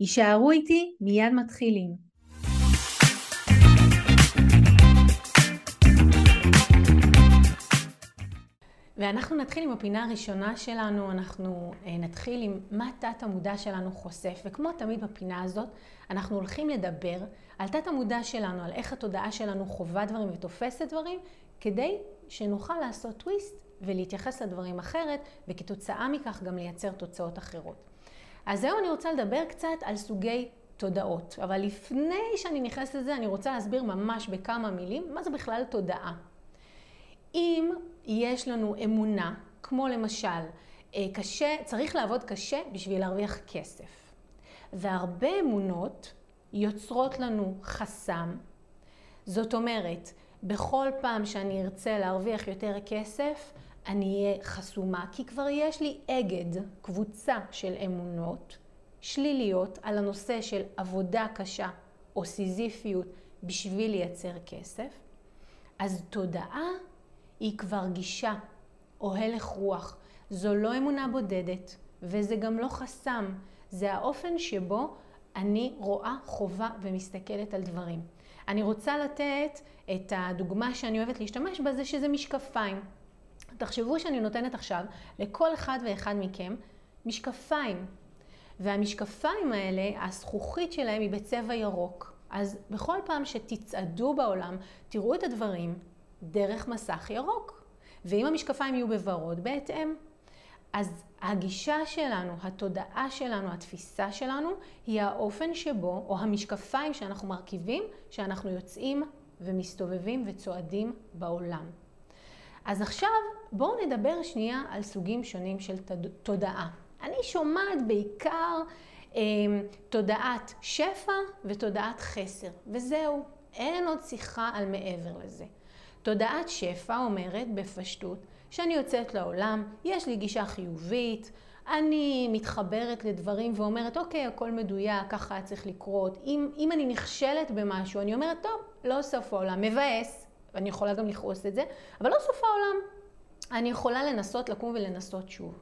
יישארו 0.00 0.50
איתי, 0.50 0.96
מיד 1.00 1.32
מתחילים. 1.32 2.08
ואנחנו 8.96 9.36
נתחיל 9.36 9.62
עם 9.64 9.72
הפינה 9.72 10.04
הראשונה 10.04 10.56
שלנו, 10.56 11.10
אנחנו 11.10 11.72
אה, 11.86 11.98
נתחיל 11.98 12.42
עם 12.42 12.60
מה 12.70 12.90
תת 12.98 13.22
המודע 13.22 13.56
שלנו 13.56 13.90
חושף, 13.90 14.42
וכמו 14.44 14.72
תמיד 14.72 15.04
בפינה 15.04 15.42
הזאת, 15.42 15.68
אנחנו 16.10 16.36
הולכים 16.36 16.68
לדבר 16.68 17.18
על 17.58 17.68
תת 17.68 17.86
המודע 17.86 18.22
שלנו, 18.22 18.62
על 18.62 18.72
איך 18.72 18.92
התודעה 18.92 19.32
שלנו 19.32 19.66
חווה 19.66 20.06
דברים 20.06 20.28
ותופסת 20.32 20.88
דברים, 20.88 21.20
כדי 21.60 21.98
שנוכל 22.28 22.74
לעשות 22.80 23.16
טוויסט 23.16 23.54
ולהתייחס 23.80 24.42
לדברים 24.42 24.78
אחרת, 24.78 25.20
וכתוצאה 25.48 26.08
מכך 26.08 26.42
גם 26.42 26.56
לייצר 26.56 26.92
תוצאות 26.92 27.38
אחרות. 27.38 27.88
אז 28.48 28.64
היום 28.64 28.78
אני 28.78 28.90
רוצה 28.90 29.12
לדבר 29.12 29.44
קצת 29.48 29.68
על 29.82 29.96
סוגי 29.96 30.48
תודעות, 30.76 31.38
אבל 31.42 31.60
לפני 31.60 32.22
שאני 32.36 32.60
נכנסת 32.60 32.94
לזה, 32.94 33.16
אני 33.16 33.26
רוצה 33.26 33.52
להסביר 33.54 33.82
ממש 33.82 34.28
בכמה 34.28 34.70
מילים 34.70 35.14
מה 35.14 35.22
זה 35.22 35.30
בכלל 35.30 35.62
תודעה. 35.70 36.14
אם 37.34 37.70
יש 38.04 38.48
לנו 38.48 38.74
אמונה, 38.84 39.34
כמו 39.62 39.88
למשל, 39.88 40.28
אה, 40.94 41.06
קשה, 41.14 41.56
צריך 41.64 41.96
לעבוד 41.96 42.24
קשה 42.24 42.58
בשביל 42.72 43.00
להרוויח 43.00 43.38
כסף. 43.46 44.12
והרבה 44.72 45.40
אמונות 45.40 46.12
יוצרות 46.52 47.18
לנו 47.18 47.54
חסם. 47.62 48.36
זאת 49.26 49.54
אומרת, 49.54 50.10
בכל 50.42 50.88
פעם 51.00 51.26
שאני 51.26 51.62
ארצה 51.64 51.98
להרוויח 51.98 52.48
יותר 52.48 52.76
כסף, 52.86 53.52
אני 53.88 54.24
אהיה 54.24 54.44
חסומה, 54.44 55.06
כי 55.12 55.24
כבר 55.24 55.46
יש 55.50 55.80
לי 55.80 55.98
אגד, 56.10 56.62
קבוצה 56.82 57.36
של 57.50 57.74
אמונות 57.86 58.58
שליליות 59.00 59.78
על 59.82 59.98
הנושא 59.98 60.40
של 60.40 60.62
עבודה 60.76 61.26
קשה 61.34 61.68
או 62.16 62.24
סיזיפיות 62.24 63.06
בשביל 63.42 63.90
לייצר 63.90 64.32
כסף, 64.46 64.94
אז 65.78 66.02
תודעה 66.10 66.68
היא 67.40 67.58
כבר 67.58 67.88
גישה 67.92 68.34
או 69.00 69.14
הלך 69.14 69.44
רוח. 69.44 69.96
זו 70.30 70.54
לא 70.54 70.78
אמונה 70.78 71.08
בודדת 71.12 71.76
וזה 72.02 72.36
גם 72.36 72.58
לא 72.58 72.68
חסם, 72.68 73.34
זה 73.70 73.92
האופן 73.94 74.38
שבו 74.38 74.96
אני 75.36 75.74
רואה, 75.78 76.16
חובה 76.24 76.70
ומסתכלת 76.80 77.54
על 77.54 77.62
דברים. 77.62 78.00
אני 78.48 78.62
רוצה 78.62 78.98
לתת 78.98 79.60
את 79.94 80.12
הדוגמה 80.16 80.74
שאני 80.74 80.98
אוהבת 80.98 81.20
להשתמש 81.20 81.60
בה, 81.60 81.72
זה 81.72 81.84
שזה 81.84 82.08
משקפיים. 82.08 82.80
תחשבו 83.58 84.00
שאני 84.00 84.20
נותנת 84.20 84.54
עכשיו 84.54 84.84
לכל 85.18 85.54
אחד 85.54 85.78
ואחד 85.86 86.14
מכם 86.18 86.56
משקפיים. 87.06 87.86
והמשקפיים 88.60 89.52
האלה, 89.52 90.04
הזכוכית 90.04 90.72
שלהם 90.72 91.02
היא 91.02 91.10
בצבע 91.10 91.54
ירוק. 91.54 92.12
אז 92.30 92.58
בכל 92.70 92.98
פעם 93.04 93.24
שתצעדו 93.24 94.14
בעולם, 94.14 94.56
תראו 94.88 95.14
את 95.14 95.22
הדברים 95.22 95.78
דרך 96.22 96.68
מסך 96.68 97.10
ירוק. 97.10 97.64
ואם 98.04 98.26
המשקפיים 98.26 98.74
יהיו 98.74 98.88
בוורוד, 98.88 99.44
בהתאם. 99.44 99.94
אז 100.72 101.04
הגישה 101.20 101.86
שלנו, 101.86 102.32
התודעה 102.42 103.10
שלנו, 103.10 103.52
התפיסה 103.52 104.12
שלנו, 104.12 104.50
היא 104.86 105.02
האופן 105.02 105.54
שבו, 105.54 106.04
או 106.08 106.18
המשקפיים 106.18 106.94
שאנחנו 106.94 107.28
מרכיבים, 107.28 107.82
שאנחנו 108.10 108.50
יוצאים 108.50 109.02
ומסתובבים 109.40 110.24
וצועדים 110.26 110.96
בעולם. 111.14 111.70
אז 112.68 112.82
עכשיו 112.82 113.08
בואו 113.52 113.86
נדבר 113.86 114.22
שנייה 114.22 114.62
על 114.70 114.82
סוגים 114.82 115.24
שונים 115.24 115.60
של 115.60 115.74
תודעה. 116.22 116.68
אני 117.02 117.16
שומעת 117.22 117.86
בעיקר 117.86 118.62
אה, 119.16 119.20
תודעת 119.88 120.54
שפע 120.60 121.12
ותודעת 121.44 122.00
חסר, 122.00 122.48
וזהו, 122.66 123.24
אין 123.54 123.88
עוד 123.88 123.98
שיחה 124.02 124.50
על 124.54 124.66
מעבר 124.66 125.18
לזה. 125.24 125.44
תודעת 126.02 126.48
שפע 126.48 126.96
אומרת 126.96 127.54
בפשטות 127.54 128.18
שאני 128.50 128.74
יוצאת 128.74 129.14
לעולם, 129.14 129.64
יש 129.84 130.06
לי 130.06 130.16
גישה 130.16 130.44
חיובית, 130.44 131.32
אני 131.68 132.28
מתחברת 132.32 133.04
לדברים 133.04 133.52
ואומרת, 133.56 133.96
אוקיי, 133.96 134.26
הכל 134.26 134.52
מדויק, 134.52 135.06
ככה 135.08 135.34
היה 135.34 135.44
צריך 135.44 135.66
לקרות. 135.66 136.18
אם, 136.24 136.50
אם 136.58 136.72
אני 136.72 136.86
נכשלת 136.86 137.50
במשהו, 137.50 138.00
אני 138.00 138.14
אומרת, 138.14 138.42
טוב, 138.42 138.60
לא 138.84 139.02
סוף 139.02 139.32
העולם, 139.32 139.60
מבאס, 139.60 140.27
ואני 140.54 140.68
יכולה 140.68 140.94
גם 140.94 141.08
לכעוס 141.08 141.46
את 141.46 141.54
זה, 141.54 141.64
אבל 142.00 142.10
לא 142.10 142.16
סוף 142.20 142.40
העולם. 142.44 142.86
אני 143.52 143.70
יכולה 143.70 144.04
לנסות 144.04 144.48
לקום 144.48 144.70
ולנסות 144.70 145.30
שוב. 145.30 145.58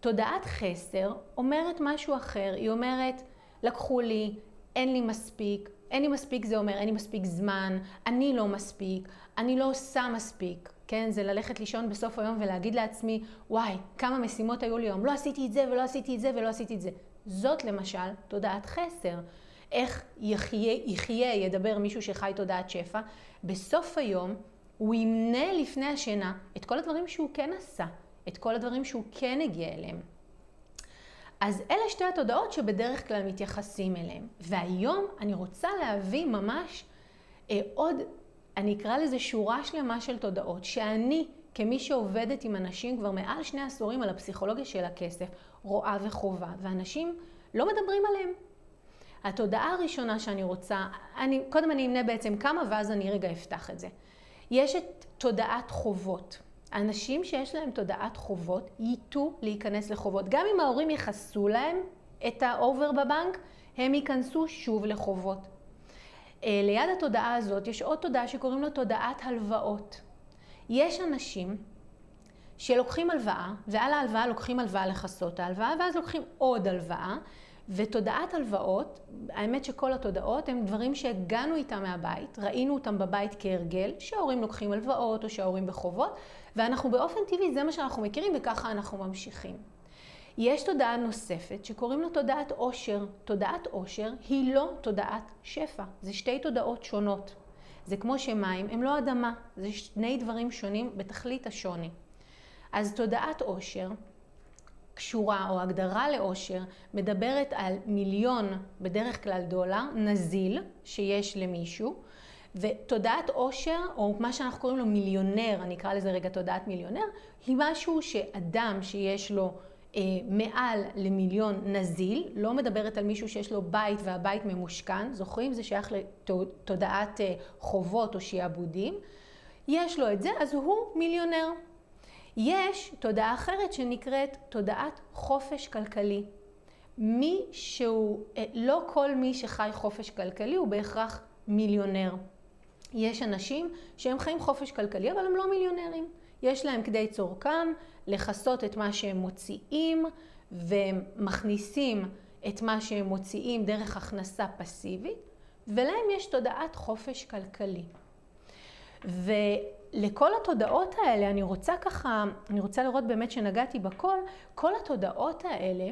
תודעת 0.00 0.44
חסר 0.44 1.12
אומרת 1.36 1.76
משהו 1.80 2.16
אחר, 2.16 2.52
היא 2.56 2.70
אומרת, 2.70 3.22
לקחו 3.62 4.00
לי, 4.00 4.34
אין 4.76 4.92
לי 4.92 5.00
מספיק, 5.00 5.68
אין 5.90 6.02
לי 6.02 6.08
מספיק 6.08 6.44
זה 6.44 6.56
אומר 6.56 6.72
אין 6.72 6.86
לי 6.86 6.92
מספיק 6.92 7.24
זמן, 7.24 7.78
אני 8.06 8.36
לא 8.36 8.48
מספיק, 8.48 9.08
אני 9.38 9.58
לא 9.58 9.70
עושה 9.70 10.08
מספיק, 10.14 10.72
כן? 10.86 11.10
זה 11.10 11.22
ללכת 11.22 11.60
לישון 11.60 11.88
בסוף 11.88 12.18
היום 12.18 12.38
ולהגיד 12.40 12.74
לעצמי, 12.74 13.24
וואי, 13.50 13.76
כמה 13.98 14.18
משימות 14.18 14.62
היו 14.62 14.78
לי 14.78 14.86
היום, 14.86 15.06
לא 15.06 15.12
עשיתי 15.12 15.46
את 15.46 15.52
זה 15.52 15.64
ולא 15.72 15.82
עשיתי 15.82 16.14
את 16.14 16.20
זה 16.20 16.30
ולא 16.34 16.48
עשיתי 16.48 16.74
את 16.74 16.80
זה. 16.80 16.90
זאת 17.26 17.64
למשל 17.64 18.08
תודעת 18.28 18.66
חסר. 18.66 19.18
איך 19.72 20.04
יחיה, 20.20 20.72
יחיה, 20.86 21.34
ידבר 21.34 21.78
מישהו 21.78 22.02
שחי 22.02 22.32
תודעת 22.36 22.70
שפע, 22.70 23.00
בסוף 23.44 23.98
היום 23.98 24.34
הוא 24.78 24.94
ימנה 24.94 25.52
לפני 25.52 25.86
השינה 25.86 26.38
את 26.56 26.64
כל 26.64 26.78
הדברים 26.78 27.08
שהוא 27.08 27.30
כן 27.34 27.50
עשה, 27.58 27.86
את 28.28 28.38
כל 28.38 28.54
הדברים 28.54 28.84
שהוא 28.84 29.04
כן 29.12 29.40
הגיע 29.40 29.68
אליהם. 29.68 30.00
אז 31.40 31.62
אלה 31.70 31.88
שתי 31.88 32.04
התודעות 32.04 32.52
שבדרך 32.52 33.08
כלל 33.08 33.22
מתייחסים 33.22 33.96
אליהם. 33.96 34.26
והיום 34.40 35.06
אני 35.20 35.34
רוצה 35.34 35.68
להביא 35.80 36.26
ממש 36.26 36.84
אה, 37.50 37.60
עוד, 37.74 37.96
אני 38.56 38.76
אקרא 38.76 38.98
לזה 38.98 39.18
שורה 39.18 39.64
שלמה 39.64 40.00
של 40.00 40.18
תודעות, 40.18 40.64
שאני, 40.64 41.26
כמי 41.54 41.78
שעובדת 41.78 42.44
עם 42.44 42.56
אנשים 42.56 42.98
כבר 42.98 43.10
מעל 43.10 43.42
שני 43.42 43.62
עשורים 43.62 44.02
על 44.02 44.08
הפסיכולוגיה 44.08 44.64
של 44.64 44.84
הכסף, 44.84 45.26
רואה 45.62 45.96
וחובה, 46.02 46.48
ואנשים 46.62 47.18
לא 47.54 47.66
מדברים 47.66 48.02
עליהם. 48.08 48.45
התודעה 49.28 49.72
הראשונה 49.72 50.18
שאני 50.18 50.42
רוצה, 50.42 50.86
אני, 51.18 51.42
קודם 51.50 51.70
אני 51.70 51.86
אמנה 51.86 52.02
בעצם 52.02 52.36
כמה 52.36 52.62
ואז 52.70 52.90
אני 52.90 53.10
רגע 53.10 53.32
אפתח 53.32 53.70
את 53.70 53.78
זה. 53.78 53.88
יש 54.50 54.76
את 54.76 55.04
תודעת 55.18 55.70
חובות. 55.70 56.38
אנשים 56.72 57.24
שיש 57.24 57.54
להם 57.54 57.70
תודעת 57.70 58.16
חובות 58.16 58.70
ייטו 58.78 59.32
להיכנס 59.42 59.90
לחובות. 59.90 60.28
גם 60.28 60.44
אם 60.54 60.60
ההורים 60.60 60.90
יכסו 60.90 61.48
להם 61.48 61.76
את 62.28 62.42
האובר 62.42 62.92
בבנק, 62.92 63.38
הם 63.76 63.94
ייכנסו 63.94 64.48
שוב 64.48 64.86
לחובות. 64.86 65.38
אה, 66.44 66.60
ליד 66.64 66.90
התודעה 66.96 67.34
הזאת 67.34 67.66
יש 67.66 67.82
עוד 67.82 67.98
תודעה 67.98 68.28
שקוראים 68.28 68.62
לה 68.62 68.70
תודעת 68.70 69.22
הלוואות. 69.24 70.00
יש 70.68 71.00
אנשים 71.00 71.56
שלוקחים 72.58 73.10
הלוואה, 73.10 73.52
ועל 73.68 73.92
ההלוואה 73.92 74.26
לוקחים 74.26 74.60
הלוואה 74.60 74.86
לכסות 74.86 75.40
ההלוואה, 75.40 75.74
ואז 75.80 75.96
לוקחים 75.96 76.22
עוד 76.38 76.68
הלוואה, 76.68 77.16
ותודעת 77.68 78.34
הלוואות, 78.34 79.00
האמת 79.30 79.64
שכל 79.64 79.92
התודעות 79.92 80.48
הם 80.48 80.64
דברים 80.64 80.94
שהגענו 80.94 81.54
איתם 81.54 81.82
מהבית, 81.82 82.38
ראינו 82.38 82.74
אותם 82.74 82.98
בבית 82.98 83.36
כהרגל, 83.38 83.92
שההורים 83.98 84.42
לוקחים 84.42 84.72
הלוואות 84.72 85.24
או 85.24 85.30
שההורים 85.30 85.66
בחובות, 85.66 86.16
ואנחנו 86.56 86.90
באופן 86.90 87.20
טבעי, 87.28 87.54
זה 87.54 87.64
מה 87.64 87.72
שאנחנו 87.72 88.02
מכירים 88.02 88.32
וככה 88.36 88.70
אנחנו 88.70 88.98
ממשיכים. 88.98 89.56
יש 90.38 90.62
תודעה 90.62 90.96
נוספת 90.96 91.64
שקוראים 91.64 92.02
לה 92.02 92.08
תודעת 92.10 92.52
עושר. 92.52 93.06
תודעת 93.24 93.66
עושר 93.66 94.10
היא 94.28 94.54
לא 94.54 94.70
תודעת 94.80 95.32
שפע, 95.42 95.84
זה 96.02 96.12
שתי 96.12 96.38
תודעות 96.38 96.84
שונות. 96.84 97.34
זה 97.86 97.96
כמו 97.96 98.18
שמים 98.18 98.66
הם 98.70 98.82
לא 98.82 98.98
אדמה, 98.98 99.34
זה 99.56 99.72
שני 99.72 100.16
דברים 100.16 100.50
שונים 100.50 100.90
בתכלית 100.96 101.46
השוני. 101.46 101.90
אז 102.72 102.94
תודעת 102.94 103.42
עושר 103.42 103.88
קשורה 104.96 105.50
או 105.50 105.60
הגדרה 105.60 106.10
לאושר 106.10 106.62
מדברת 106.94 107.52
על 107.56 107.74
מיליון, 107.86 108.48
בדרך 108.80 109.24
כלל 109.24 109.42
דולר, 109.48 109.82
נזיל 109.94 110.62
שיש 110.84 111.36
למישהו, 111.36 111.96
ותודעת 112.54 113.30
עושר, 113.30 113.78
או 113.96 114.14
מה 114.18 114.32
שאנחנו 114.32 114.60
קוראים 114.60 114.78
לו 114.78 114.86
מיליונר, 114.86 115.58
אני 115.62 115.74
אקרא 115.74 115.94
לזה 115.94 116.10
רגע 116.10 116.28
תודעת 116.28 116.68
מיליונר, 116.68 117.04
היא 117.46 117.56
משהו 117.58 118.02
שאדם 118.02 118.78
שיש 118.82 119.30
לו 119.30 119.52
אה, 119.96 120.02
מעל 120.28 120.84
למיליון 120.94 121.60
נזיל, 121.64 122.28
לא 122.34 122.54
מדברת 122.54 122.98
על 122.98 123.04
מישהו 123.04 123.28
שיש 123.28 123.52
לו 123.52 123.62
בית 123.62 123.98
והבית 124.04 124.44
ממושכן, 124.44 125.14
זוכרים? 125.14 125.52
זה 125.52 125.62
שייך 125.62 125.92
לתודעת 125.92 127.20
אה, 127.20 127.34
חובות 127.58 128.14
או 128.14 128.20
שיעבודים. 128.20 128.94
יש 129.68 129.98
לו 129.98 130.12
את 130.12 130.22
זה, 130.22 130.30
אז 130.40 130.54
הוא 130.54 130.76
מיליונר. 130.94 131.48
יש 132.36 132.92
תודעה 132.98 133.34
אחרת 133.34 133.72
שנקראת 133.72 134.36
תודעת 134.48 135.00
חופש 135.12 135.68
כלכלי. 135.68 136.24
מי 136.98 137.44
שהוא, 137.52 138.24
אה, 138.36 138.44
לא 138.54 138.82
כל 138.86 139.14
מי 139.14 139.34
שחי 139.34 139.68
חופש 139.72 140.10
כלכלי 140.10 140.54
הוא 140.54 140.68
בהכרח 140.68 141.20
מיליונר. 141.48 142.14
יש 142.94 143.22
אנשים 143.22 143.72
שהם 143.96 144.18
חיים 144.18 144.40
חופש 144.40 144.72
כלכלי, 144.72 145.12
אבל 145.12 145.26
הם 145.26 145.36
לא 145.36 145.50
מיליונרים. 145.50 146.08
יש 146.42 146.66
להם 146.66 146.82
כדי 146.82 147.06
צורכם 147.06 147.68
לכסות 148.06 148.64
את 148.64 148.76
מה 148.76 148.92
שהם 148.92 149.16
מוציאים, 149.16 150.06
והם 150.52 151.02
מכניסים 151.16 152.04
את 152.48 152.62
מה 152.62 152.80
שהם 152.80 153.06
מוציאים 153.06 153.64
דרך 153.64 153.96
הכנסה 153.96 154.46
פסיבית, 154.58 155.18
ולהם 155.68 156.04
יש 156.16 156.26
תודעת 156.26 156.76
חופש 156.76 157.24
כלכלי. 157.24 157.84
ולכל 159.96 160.30
התודעות 160.40 160.94
האלה, 161.04 161.30
אני 161.30 161.42
רוצה 161.42 161.76
ככה, 161.76 162.24
אני 162.50 162.60
רוצה 162.60 162.82
לראות 162.82 163.06
באמת 163.06 163.30
שנגעתי 163.30 163.78
בכל, 163.78 164.18
כל 164.54 164.72
התודעות 164.80 165.44
האלה, 165.44 165.90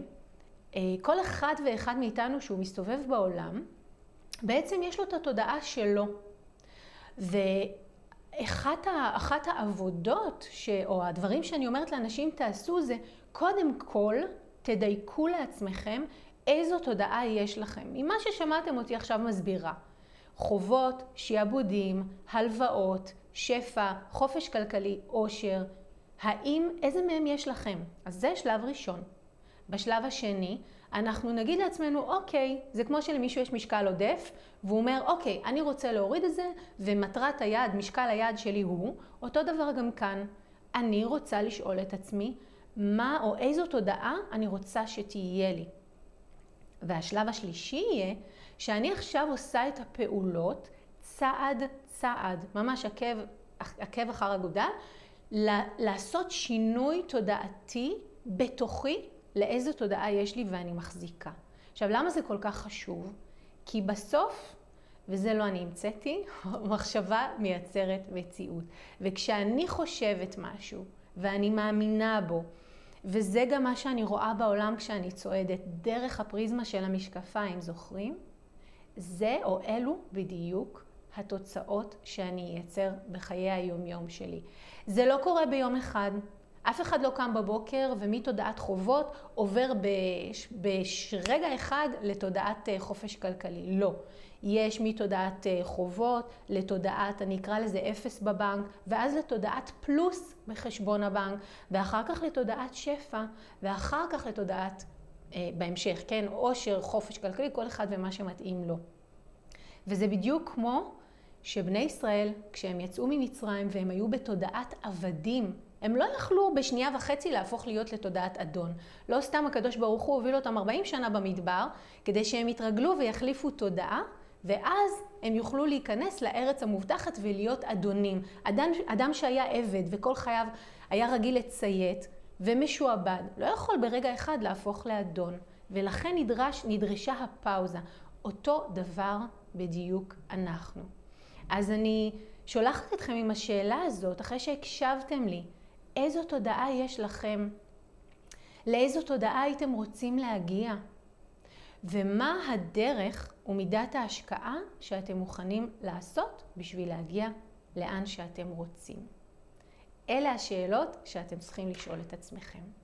אה, 0.76 0.80
כל 1.02 1.20
אחד 1.20 1.54
ואחד 1.66 1.94
מאיתנו 1.98 2.40
שהוא 2.40 2.58
מסתובב 2.58 2.98
בעולם, 3.08 3.62
בעצם 4.42 4.82
יש 4.82 4.98
לו 4.98 5.04
את 5.04 5.12
התודעה 5.12 5.60
שלו. 5.60 6.06
ואחת 7.18 8.86
אחת 9.12 9.46
העבודות, 9.46 10.46
ש, 10.50 10.68
או 10.86 11.04
הדברים 11.04 11.42
שאני 11.42 11.66
אומרת 11.66 11.92
לאנשים 11.92 12.30
תעשו 12.30 12.80
זה, 12.80 12.96
קודם 13.32 13.78
כל 13.78 14.14
תדייקו 14.62 15.26
לעצמכם 15.28 16.02
איזו 16.46 16.78
תודעה 16.78 17.26
יש 17.26 17.58
לכם. 17.58 17.82
ממה 17.92 18.14
ששמעתם 18.20 18.76
אותי 18.76 18.96
עכשיו 18.96 19.18
מסבירה. 19.18 19.72
חובות, 20.36 21.02
שיעבודים, 21.14 22.08
הלוואות, 22.32 23.12
שפע, 23.34 23.92
חופש 24.10 24.48
כלכלי, 24.48 25.00
עושר, 25.06 25.64
האם, 26.20 26.68
איזה 26.82 27.02
מהם 27.02 27.26
יש 27.26 27.48
לכם? 27.48 27.78
אז 28.04 28.14
זה 28.14 28.36
שלב 28.36 28.64
ראשון. 28.64 29.02
בשלב 29.70 30.04
השני, 30.04 30.58
אנחנו 30.92 31.32
נגיד 31.32 31.58
לעצמנו, 31.58 32.00
אוקיי, 32.00 32.60
זה 32.72 32.84
כמו 32.84 33.02
שלמישהו 33.02 33.42
יש 33.42 33.52
משקל 33.52 33.86
עודף, 33.86 34.32
והוא 34.64 34.78
אומר, 34.78 35.02
אוקיי, 35.06 35.42
אני 35.44 35.60
רוצה 35.60 35.92
להוריד 35.92 36.24
את 36.24 36.34
זה, 36.34 36.46
ומטרת 36.80 37.40
היעד, 37.40 37.74
משקל 37.74 38.08
היעד 38.08 38.38
שלי 38.38 38.62
הוא, 38.62 38.96
אותו 39.22 39.42
דבר 39.42 39.72
גם 39.78 39.92
כאן. 39.92 40.26
אני 40.74 41.04
רוצה 41.04 41.42
לשאול 41.42 41.80
את 41.80 41.92
עצמי, 41.92 42.34
מה 42.76 43.18
או 43.22 43.36
איזו 43.36 43.66
תודעה 43.66 44.16
אני 44.32 44.46
רוצה 44.46 44.86
שתהיה 44.86 45.52
לי. 45.52 45.64
והשלב 46.82 47.28
השלישי 47.28 47.84
יהיה 47.92 48.14
שאני 48.58 48.92
עכשיו 48.92 49.28
עושה 49.30 49.68
את 49.68 49.78
הפעולות 49.78 50.68
צעד 51.04 51.62
צעד, 51.86 52.44
ממש 52.54 52.84
עקב, 52.84 53.16
עקב 53.58 54.08
אחר 54.10 54.34
אגודל, 54.34 54.68
לעשות 55.78 56.30
שינוי 56.30 57.02
תודעתי 57.08 57.94
בתוכי 58.26 59.08
לאיזו 59.36 59.72
תודעה 59.72 60.10
יש 60.10 60.36
לי 60.36 60.44
ואני 60.50 60.72
מחזיקה. 60.72 61.30
עכשיו, 61.72 61.88
למה 61.88 62.10
זה 62.10 62.22
כל 62.22 62.38
כך 62.40 62.56
חשוב? 62.56 63.12
כי 63.66 63.82
בסוף, 63.82 64.54
וזה 65.08 65.34
לא 65.34 65.44
אני 65.44 65.58
המצאתי, 65.58 66.22
מחשבה 66.70 67.28
מייצרת 67.38 68.02
מציאות. 68.12 68.64
וכשאני 69.00 69.68
חושבת 69.68 70.36
משהו 70.38 70.84
ואני 71.16 71.50
מאמינה 71.50 72.20
בו, 72.20 72.42
וזה 73.04 73.44
גם 73.50 73.64
מה 73.64 73.76
שאני 73.76 74.04
רואה 74.04 74.34
בעולם 74.34 74.74
כשאני 74.76 75.12
צועדת 75.12 75.60
דרך 75.64 76.20
הפריזמה 76.20 76.64
של 76.64 76.84
המשקפיים, 76.84 77.60
זוכרים? 77.60 78.18
זה 78.96 79.38
או 79.44 79.60
אלו 79.68 79.98
בדיוק 80.12 80.84
התוצאות 81.16 81.94
שאני 82.04 82.54
אייצר 82.54 82.90
בחיי 83.08 83.50
היומיום 83.50 84.08
שלי. 84.08 84.40
זה 84.86 85.06
לא 85.06 85.18
קורה 85.22 85.46
ביום 85.46 85.76
אחד. 85.76 86.10
אף 86.62 86.80
אחד 86.80 87.02
לא 87.02 87.10
קם 87.14 87.34
בבוקר 87.34 87.92
ומתודעת 88.00 88.58
חובות 88.58 89.16
עובר 89.34 89.72
ברגע 90.50 91.54
אחד 91.54 91.88
לתודעת 92.02 92.68
אה, 92.68 92.78
חופש 92.78 93.16
כלכלי. 93.16 93.78
לא. 93.78 93.94
יש 94.42 94.80
מתודעת 94.80 95.46
אה, 95.46 95.60
חובות 95.62 96.30
לתודעת, 96.48 97.22
אני 97.22 97.36
אקרא 97.36 97.58
לזה 97.58 97.78
אפס 97.90 98.20
בבנק, 98.20 98.66
ואז 98.86 99.14
לתודעת 99.16 99.72
פלוס 99.80 100.34
בחשבון 100.48 101.02
הבנק, 101.02 101.38
ואחר 101.70 102.02
כך 102.08 102.22
לתודעת 102.22 102.74
שפע, 102.74 103.24
ואחר 103.62 104.04
כך 104.10 104.26
לתודעת, 104.26 104.84
אה, 105.34 105.48
בהמשך, 105.58 106.02
כן, 106.08 106.24
עושר, 106.30 106.82
חופש 106.82 107.18
כלכלי, 107.18 107.50
כל 107.52 107.66
אחד 107.66 107.86
ומה 107.90 108.12
שמתאים 108.12 108.64
לו. 108.64 108.76
וזה 109.86 110.06
בדיוק 110.06 110.52
כמו 110.54 110.94
שבני 111.44 111.78
ישראל, 111.78 112.32
כשהם 112.52 112.80
יצאו 112.80 113.06
ממצרים 113.06 113.68
והם 113.70 113.90
היו 113.90 114.08
בתודעת 114.08 114.74
עבדים, 114.82 115.52
הם 115.82 115.96
לא 115.96 116.04
יכלו 116.16 116.54
בשנייה 116.54 116.88
וחצי 116.96 117.32
להפוך 117.32 117.66
להיות 117.66 117.92
לתודעת 117.92 118.38
אדון. 118.38 118.72
לא 119.08 119.20
סתם 119.20 119.46
הקדוש 119.46 119.76
ברוך 119.76 120.02
הוא 120.02 120.16
הוביל 120.16 120.34
אותם 120.34 120.58
40 120.58 120.84
שנה 120.84 121.10
במדבר, 121.10 121.66
כדי 122.04 122.24
שהם 122.24 122.48
יתרגלו 122.48 122.94
ויחליפו 122.98 123.50
תודעה, 123.50 124.02
ואז 124.44 124.90
הם 125.22 125.34
יוכלו 125.34 125.66
להיכנס 125.66 126.22
לארץ 126.22 126.62
המובטחת 126.62 127.18
ולהיות 127.22 127.64
אדונים. 127.64 128.22
אדם, 128.44 128.70
אדם 128.86 129.10
שהיה 129.14 129.44
עבד 129.44 129.82
וכל 129.90 130.14
חייו 130.14 130.46
היה 130.90 131.12
רגיל 131.12 131.36
לציית 131.36 132.08
ומשועבד, 132.40 133.22
לא 133.36 133.46
יכול 133.46 133.74
ברגע 133.80 134.14
אחד 134.14 134.38
להפוך 134.42 134.86
לאדון. 134.86 135.38
ולכן 135.70 136.12
נדרש, 136.14 136.64
נדרשה 136.68 137.12
הפאוזה. 137.12 137.78
אותו 138.24 138.64
דבר 138.74 139.18
בדיוק 139.54 140.14
אנחנו. 140.30 141.03
אז 141.48 141.70
אני 141.70 142.12
שולחת 142.46 142.92
אתכם 142.94 143.12
עם 143.12 143.30
השאלה 143.30 143.82
הזאת, 143.82 144.20
אחרי 144.20 144.38
שהקשבתם 144.38 145.28
לי, 145.28 145.42
איזו 145.96 146.24
תודעה 146.24 146.72
יש 146.72 147.00
לכם? 147.00 147.48
לאיזו 148.66 149.02
תודעה 149.02 149.42
הייתם 149.42 149.72
רוצים 149.72 150.18
להגיע? 150.18 150.74
ומה 151.84 152.36
הדרך 152.52 153.34
ומידת 153.46 153.94
ההשקעה 153.94 154.56
שאתם 154.80 155.16
מוכנים 155.16 155.70
לעשות 155.82 156.42
בשביל 156.56 156.88
להגיע 156.88 157.28
לאן 157.76 158.06
שאתם 158.06 158.48
רוצים? 158.48 159.06
אלה 160.10 160.32
השאלות 160.32 160.96
שאתם 161.04 161.38
צריכים 161.38 161.68
לשאול 161.68 162.00
את 162.00 162.12
עצמכם. 162.12 162.83